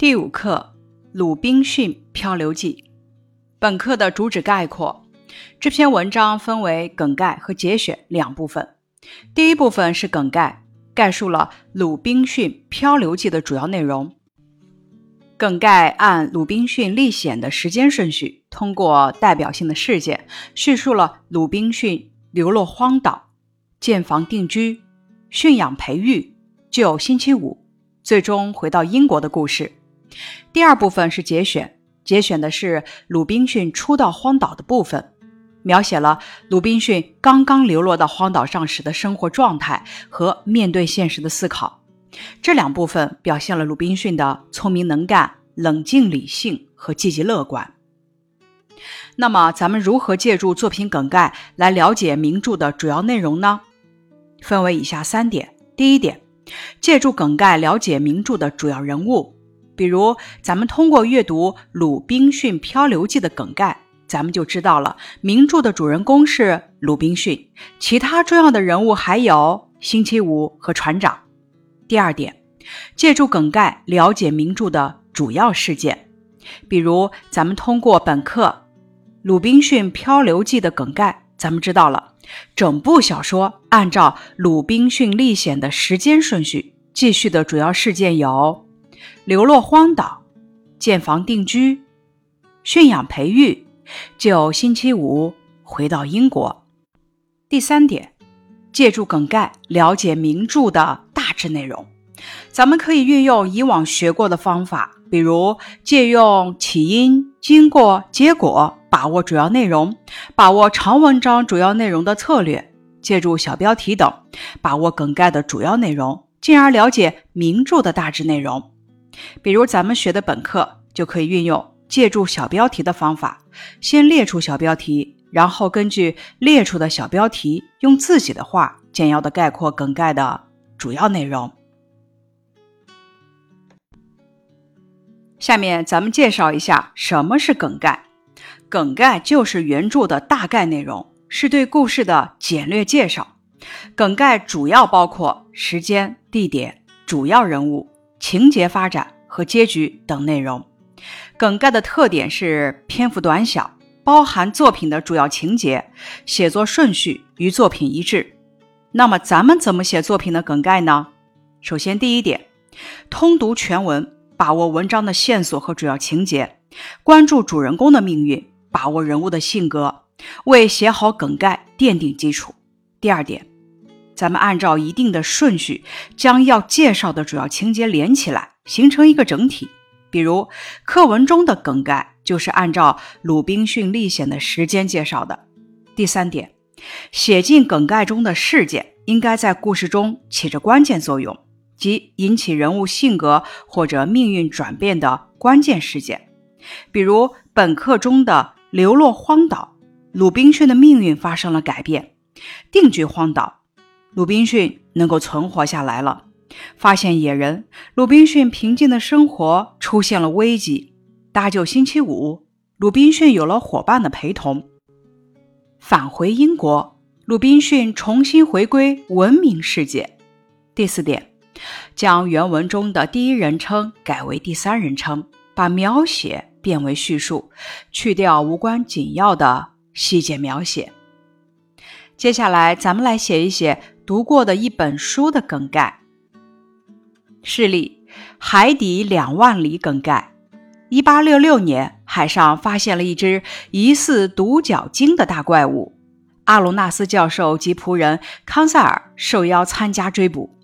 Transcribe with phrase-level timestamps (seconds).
[0.00, 0.72] 第五课
[1.12, 2.82] 《鲁滨逊漂流记》。
[3.58, 5.04] 本课的主旨概括：
[5.60, 8.66] 这篇文章分为梗概和节选两部分。
[9.34, 14.16] 第一部分是梗概，概述了《鲁滨逊漂流记》的主要内容。
[15.36, 23.24] 梗概按鲁滨逊历险的时间顺序，通过代表性的事件，叙述了鲁滨逊流落荒岛、
[23.78, 24.80] 建房定居、
[25.28, 26.34] 驯养培育、
[26.70, 27.62] 救星期五，
[28.02, 29.70] 最终回到英国的故事。
[30.52, 35.12] 第二部分是节选，节选的是鲁滨逊初到荒岛的部分，
[35.62, 41.80] 描写了鲁滨逊刚刚流落到荒岛上时的生活状态和面对现实的思考。
[42.42, 47.74] 这两部分表现了鲁滨逊的聪明能干、冷静理性和积极乐观。
[49.16, 53.60] 那么，咱们如何借助作品梗概来了解名著的主要内容呢？
[54.40, 55.54] 分为以下三点。
[55.76, 56.20] 第一点，
[56.80, 59.36] 借助梗概了解名著的主要人物。
[59.80, 71.20] 比如，咱们通过阅读《鲁滨逊漂流记》的梗概，咱们就知道了名著的主人公是鲁滨逊，其他重要的人物还有星期五和船长。
[71.88, 72.42] 第二点，
[72.94, 76.10] 借助梗概了解名著的主要事件，
[76.68, 78.64] 比如咱们通过本课
[79.22, 82.16] 《鲁滨逊漂流记》的梗概，咱们知道了
[82.54, 88.66] 整部小说按照鲁滨逊历险的时间顺序记叙的主要事件有。
[89.24, 90.22] 流落荒岛，
[90.78, 91.82] 建房定居，
[92.64, 93.66] 驯养培育，
[94.18, 96.64] 就星期五回到英国。
[97.48, 98.12] 第三点，
[98.72, 101.86] 借助梗概了解名著的大致内容。
[102.50, 109.92] 咱们可以运用以往学过的方法，比如借用起因、经过、结果，把握主要内容；
[110.34, 112.62] 把握长文章主要内容的策略；
[113.00, 114.12] 借助小标题等，
[114.60, 118.69] 把握梗概的主要内容，进而了解名著的大致内容。
[119.42, 123.42] 比如咱们学的本课就可以运用借助小标题的方法，
[123.80, 130.40] 先列出小标题，然后根据列出的小标题，用自己的话简要的概括梗概的
[130.78, 131.52] 主要内容。
[135.38, 138.04] 下面咱们介绍一下什么是梗概。
[138.68, 143.36] 梗概就是原著的大概内容，是对故事的简略介绍。
[143.96, 147.88] 梗概主要包括时间、地点、主要人物。
[148.20, 150.64] 情节发展和结局等内容。
[151.36, 155.90] 梗概的特点是篇幅短小，包含作品的主要情节，
[156.26, 158.36] 写作顺序与作品一致。
[158.92, 161.08] 那么咱们怎么写作品的梗概呢？
[161.62, 162.46] 首先，第一点，
[163.08, 166.58] 通读全文，把握文章的线索和主要情节，
[167.02, 170.02] 关注主人公的命运，把握人物的性格，
[170.44, 172.54] 为写好梗概奠定基础。
[173.00, 173.49] 第二点。
[174.20, 175.82] 咱们按照一定的顺序，
[176.14, 179.70] 将要介绍的主要情节连起来，形成一个整体。
[180.10, 180.46] 比如
[180.84, 185.46] 课文中的梗概就是按照鲁滨逊历险的时间介绍的。
[185.96, 186.52] 第三点，
[187.10, 191.34] 写进梗概中的事件应该在故事中起着关键作用，
[191.78, 196.28] 即引起人物性格或者命运转变的关键事件。
[196.92, 199.76] 比如本课中的流落荒岛，
[200.12, 202.16] 鲁滨逊的命运发生了改变，
[202.70, 203.59] 定居荒岛。
[204.12, 206.24] 鲁滨逊能够存活下来了，
[206.76, 207.66] 发现野人。
[207.94, 210.94] 鲁滨逊平静的生活出现了危机。
[211.32, 212.44] 搭救星期五，
[212.76, 214.68] 鲁滨逊有了伙伴的陪同。
[215.78, 220.18] 返回英国，鲁滨逊重新回归文明世界。
[220.74, 221.30] 第四点，
[221.94, 227.48] 将原文中的第一人称改为第三人称，把描写变为叙述，
[227.92, 230.92] 去掉无关紧要的细节描写。
[232.16, 233.80] 接下来，咱们来写一写。
[234.10, 236.00] 读过的一本书的梗概。
[237.44, 240.32] 示例：海底两万里梗概。
[240.88, 245.96] 一八六六年，海上发现了一只疑似独角鲸的大怪物。
[246.46, 250.58] 阿隆纳斯教授及仆人康塞尔受邀参加追捕。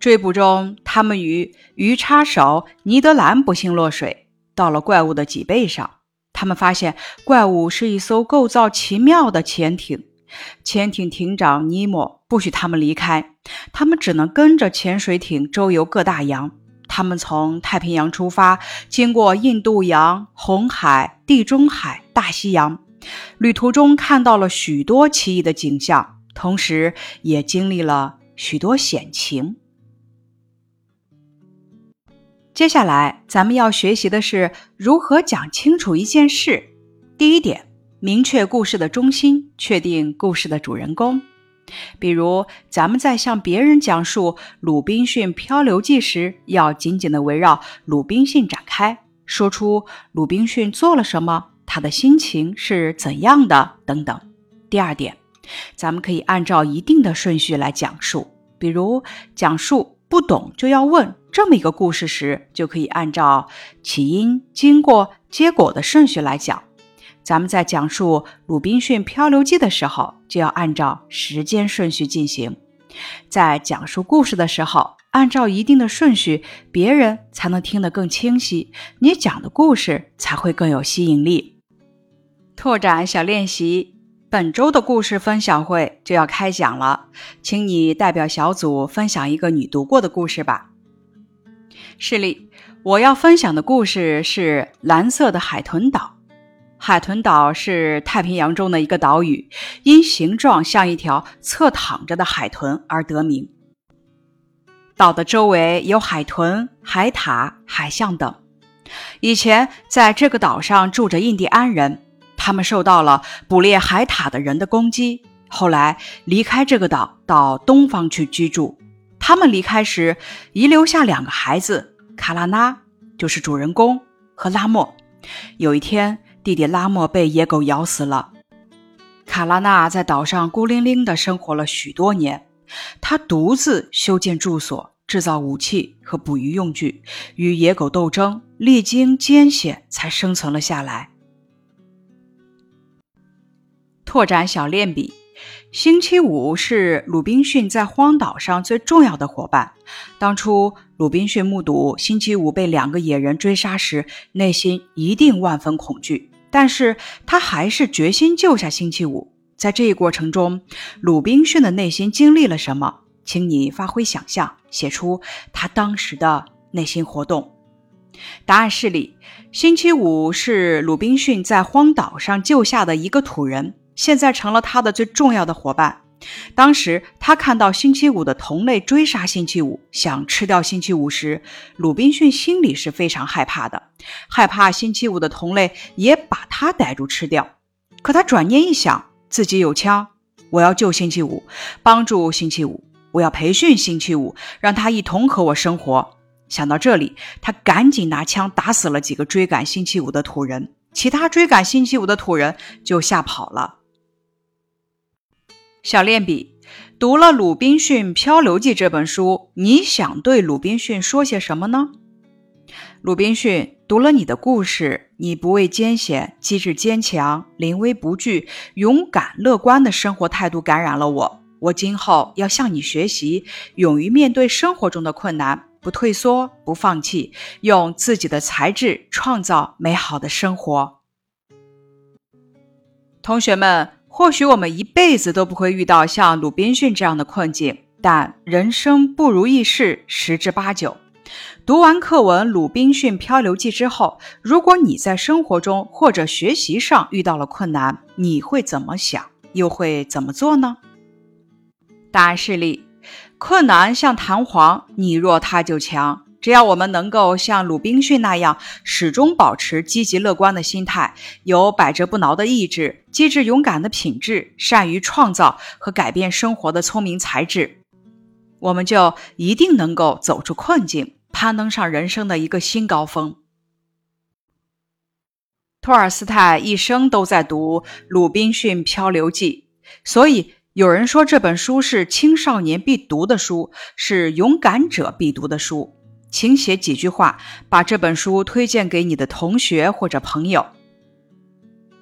[0.00, 4.26] 追捕中，他们与鱼叉手尼德兰不幸落水，
[4.56, 5.88] 到了怪物的脊背上。
[6.32, 10.02] 他们发现怪物是一艘构造奇妙的潜艇。
[10.64, 13.34] 潜艇艇长尼莫不许他们离开，
[13.72, 16.50] 他们只能跟着潜水艇周游各大洋。
[16.88, 22.78] 他们从太平洋出发，经过印度洋、红海、地中海、大西洋，
[23.38, 29.56] 旅途中看到了许多奇异的景象，同时也经历了许多险情。
[32.54, 36.70] 接下来，咱们要学习的是如何讲清楚一件事。
[37.18, 37.65] 第一点。
[38.06, 41.20] 明确故事的中心，确定故事的主人公。
[41.98, 54.20] 比如，咱们在向别人讲述《鲁滨逊漂流记》时，要紧紧地围绕鲁滨逊展开，说出鲁滨逊做了什么，他的心情是怎样的等等。
[54.70, 55.16] 第二点，
[55.74, 59.02] 咱们可以按照一定的顺序来讲述，比如
[59.34, 63.48] 讲述不懂就要问这么一个故事时，就可以按照
[63.82, 66.62] 起因、经过、结果的顺序来讲。
[67.26, 72.56] 咱们在讲述《鲁滨逊漂流记》的时候，就要按照时间顺序进行。
[73.28, 78.70] 在讲述故事的时候，按照一定的顺序，别人才能听得更清晰，
[79.00, 81.58] 你讲的故事才会更有吸引力。
[82.54, 83.96] 拓展小练习，
[84.30, 87.06] 本周的故事分享会就要开讲了，
[87.42, 90.70] 请你代表小组分享一个你读过的故事吧。
[91.98, 92.48] 示例：
[92.84, 96.12] 我要分享的故事是《蓝色的海豚岛》。
[96.78, 99.48] 海豚岛是太平洋中的一个岛屿，
[99.82, 103.48] 因形状像一条侧躺着的海豚而得名。
[104.96, 108.34] 岛的周围有海豚、海獭、海象等。
[109.20, 112.02] 以前在这个岛上住着印第安人，
[112.36, 118.78] 他们受到了捕猎海獭的人的攻击，后来离开这个岛，到东方去居住。
[119.18, 120.16] 他们离开时
[120.52, 122.82] 遗留下两个孩子，卡拉拉
[123.18, 124.00] 就是主人公
[124.34, 124.94] 和拉莫。
[125.56, 126.18] 有一天。
[126.46, 128.32] 弟弟拉莫被野狗咬死了。
[129.26, 132.46] 卡拉纳在岛上孤零零地生活了许多年，
[133.00, 137.02] 他独自修建住所、制造武器和捕鱼用具，
[137.34, 141.10] 与野狗斗争，历经艰险才生存了下来。
[144.04, 145.12] 拓展小练笔。
[145.72, 149.72] 星期五是鲁滨逊在荒岛上最重要的伙伴。
[150.20, 156.30] 当初鲁滨逊目睹星期五被两个野人追杀时，内心一定万分恐惧。
[156.56, 159.30] 但是他还是决心救下星期五。
[159.58, 160.62] 在这一过程中，
[161.02, 163.00] 鲁滨逊的内心经历了什么？
[163.26, 165.20] 请你发挥想象，写出
[165.52, 167.52] 他当时的内心活动。
[168.46, 169.18] 答案是：里
[169.52, 176.05] 星期五是鲁滨逊在荒岛上救下的一个土人，现在成了他的最重要的伙伴。
[176.54, 181.42] 当时他看到星期五的同类追杀星期五，想吃掉星期五时，
[181.76, 183.82] 鲁滨逊心里是非常害怕的，
[184.28, 187.48] 害怕星期五的同类也把他逮住吃掉。
[188.02, 190.06] 可他转念一想，自己有枪，
[190.50, 191.42] 我要救星期五，
[191.82, 196.16] 帮助星期五，我要培训星期五，让他一同和我生活。
[196.48, 203.74] 想到这里，他赶紧拿枪打死了几个追赶星期五的土人，其他追赶星期五的土人就吓跑了。
[205.86, 206.58] 小练笔，
[206.98, 211.92] 读了《鲁滨逊漂流记》这本书，你想对鲁滨逊说些什么呢？
[213.02, 221.40] 鲁滨逊，读了你的故事，你不畏艰险、机智坚强、临危不惧、勇敢乐观的生活态度感染了我。
[221.60, 223.44] 我今后要向你学习，
[223.76, 230.98] 勇于面对生活中的困难，不退缩、不放弃，用自己的才智创造美好的生活。
[233.22, 233.90] 同学们。
[234.18, 240.96] 或许我们一辈子都不会遇到像鲁滨逊这样的困境，但人生不如意事十之八九。
[241.66, 249.22] 读完课文《鲁滨逊漂流记》之后，如果你在生活中或者学习上遇到了困难，你会怎么想，
[249.52, 250.78] 又会怎么做呢？
[252.10, 252.86] 答案是：例，
[253.36, 256.22] 困难像弹簧，你弱它就强。
[256.46, 261.12] 只要我们能够像鲁滨逊那样，始终保持积极乐观的心态，
[261.42, 267.82] 有百折不挠的意志，机智勇敢的品质，善于创造和改变生活的聪明才智，
[268.60, 273.34] 我们就一定能够走出困境，攀登上人生的一个新高峰。
[275.80, 279.66] 托尔斯泰一生都在读《鲁滨逊漂流记》，
[280.04, 285.95] 所以有人说这本书是青少年必读的书，是勇敢者必读的书。
[286.36, 287.38] 请写几句话，
[287.70, 290.66] 把这本书推荐给你的同学或者朋友。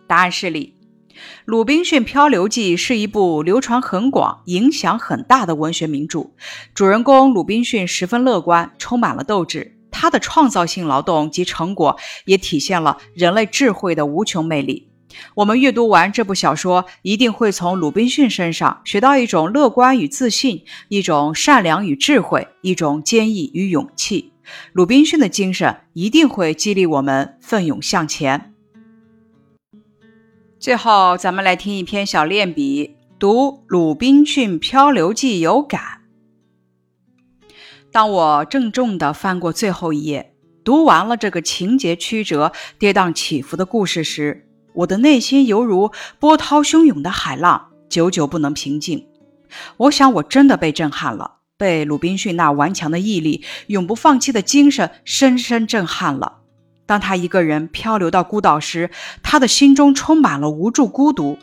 [0.08, 0.74] 答案是：里，
[1.44, 6.32] 《鲁滨逊漂流记》是一部流传很广、影响很大的文学名著。
[6.74, 9.78] 主人公鲁滨逊十分乐观，充满了斗志。
[9.92, 14.90] 他的创造性劳动及成果也体现了人类智慧的无穷魅力。
[15.35, 24.33] 我们阅读完这部小说，一定会从鲁滨逊身上学到一种乐观与自信，一种善良与智慧，一种坚毅与勇气。
[24.73, 28.52] 鲁滨逊的精神一定会激励我们奋勇向前。
[30.59, 35.80] 最后，咱们来听一篇小练笔，读《鲁滨逊漂流记》有感。
[37.92, 49.06] 当我郑重地翻过最后一页，读完了这个情节曲折、跌宕起伏的故事时，我的内心犹如波涛汹涌的海浪，久久不能平静。
[49.76, 56.38] 我想，我真的被震撼了，被鲁滨逊那顽强的毅力、永不放弃的精神深深震撼了。
[56.86, 58.90] 当他一个人漂流到孤岛时，
[59.22, 61.38] 他的心中充满了无助、孤独，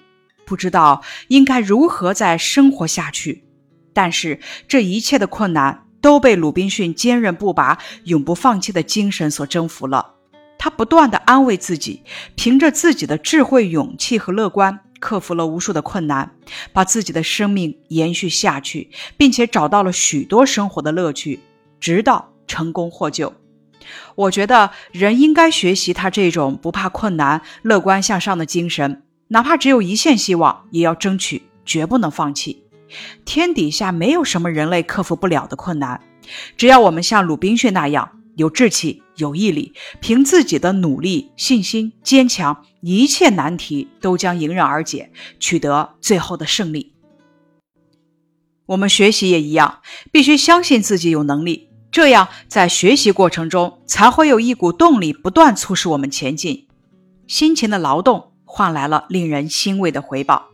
[0.46, 3.46] 不知道应该如何再生活下去。
[3.94, 10.16] 但是这一切的困难都被鲁滨逊坚韧不拔、永不放弃的精神所征服了。
[10.64, 12.04] 他不断地安慰自己，
[12.36, 16.36] 凭着自己的智慧、勇气和乐观，克服了无数的困难，
[16.72, 21.40] 把自己的生命延续下去，并且找到了许多生活的乐趣，
[21.80, 23.34] 直到成功获救。
[24.14, 32.64] 我觉得人应该学习他这种不怕困难、乐观向上的精神，哪怕只有一线希望，也要争取，绝不能放弃。
[33.26, 36.00] 天底下没有什么人类克服不了的困难，
[36.56, 46.94] 只要我们像鲁滨逊那样有志气、有毅力，凭自己的努力、信心、坚强，一切难题都将迎刃而解，取得最后的胜利。
[48.66, 49.82] 我们学习也一样，
[50.12, 51.70] 必须相信自己有能力。
[51.92, 56.68] 这样，在学习过程中才会有一股动力，不断促使我们前进。
[57.28, 60.48] 辛勤的劳动换来了令人欣慰的回报。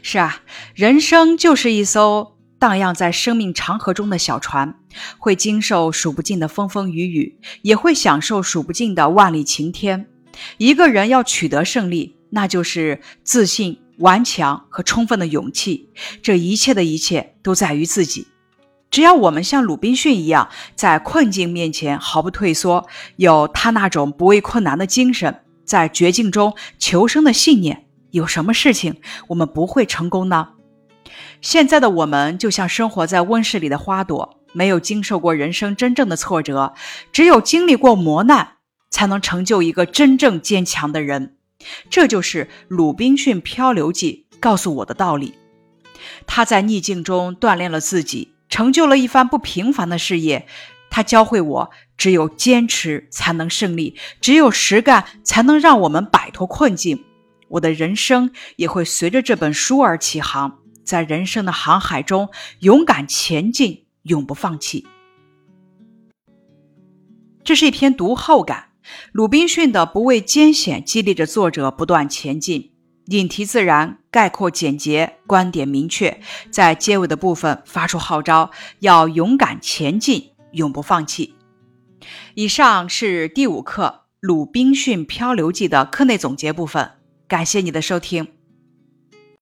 [0.00, 0.40] 是啊，
[0.74, 4.74] 人生就是一艘荡漾在生命长河中的小船，
[5.18, 10.08] 会经受数不尽的风风雨雨，也会享受数不尽的万里晴天。
[10.56, 15.90] 一个人要取得胜利，那就是自信、顽强和充分的勇气。
[16.20, 18.26] 这一切的一切都在于自己。
[18.90, 28.96] 只要我们像鲁滨逊一样，在困境面前毫不退缩，有他那种不畏困难的精神，在绝境中求生的信念，有什么事情
[29.28, 30.48] 我们不会成功呢？
[31.40, 36.74] 现在的我们就像生活在温室里的花朵，没有经受过人生真正的挫折，
[37.12, 38.56] 只有经历过磨难，
[38.90, 41.36] 才能成就一个真正坚强的人。
[41.90, 45.34] 这就是《鲁滨逊漂流记》告诉我的道理。
[46.26, 48.34] 他在逆境中锻炼了自己。
[48.48, 50.46] 成就了一番不平凡的事业，
[50.88, 57.04] 他教会我，只有坚持才能胜利，只有实干才能让我们摆脱困境。
[57.48, 60.57] 我的人生也会随着这本书而起航，
[60.88, 62.30] 在人生的航海中
[62.60, 64.86] 勇敢前进，永不放弃。
[67.44, 68.70] 这是一篇读后感，
[69.12, 72.72] 鲁滨逊的不畏艰险激励着作者不断前进。
[73.08, 81.34] 引题自然，概括简洁，观点明确，在结尾的部分发出号召，要勇敢前进，永不放弃。
[82.34, 86.92] 以上是第五课《鲁滨逊漂流记》的课内总结部分，
[87.26, 88.37] 感谢你的收听。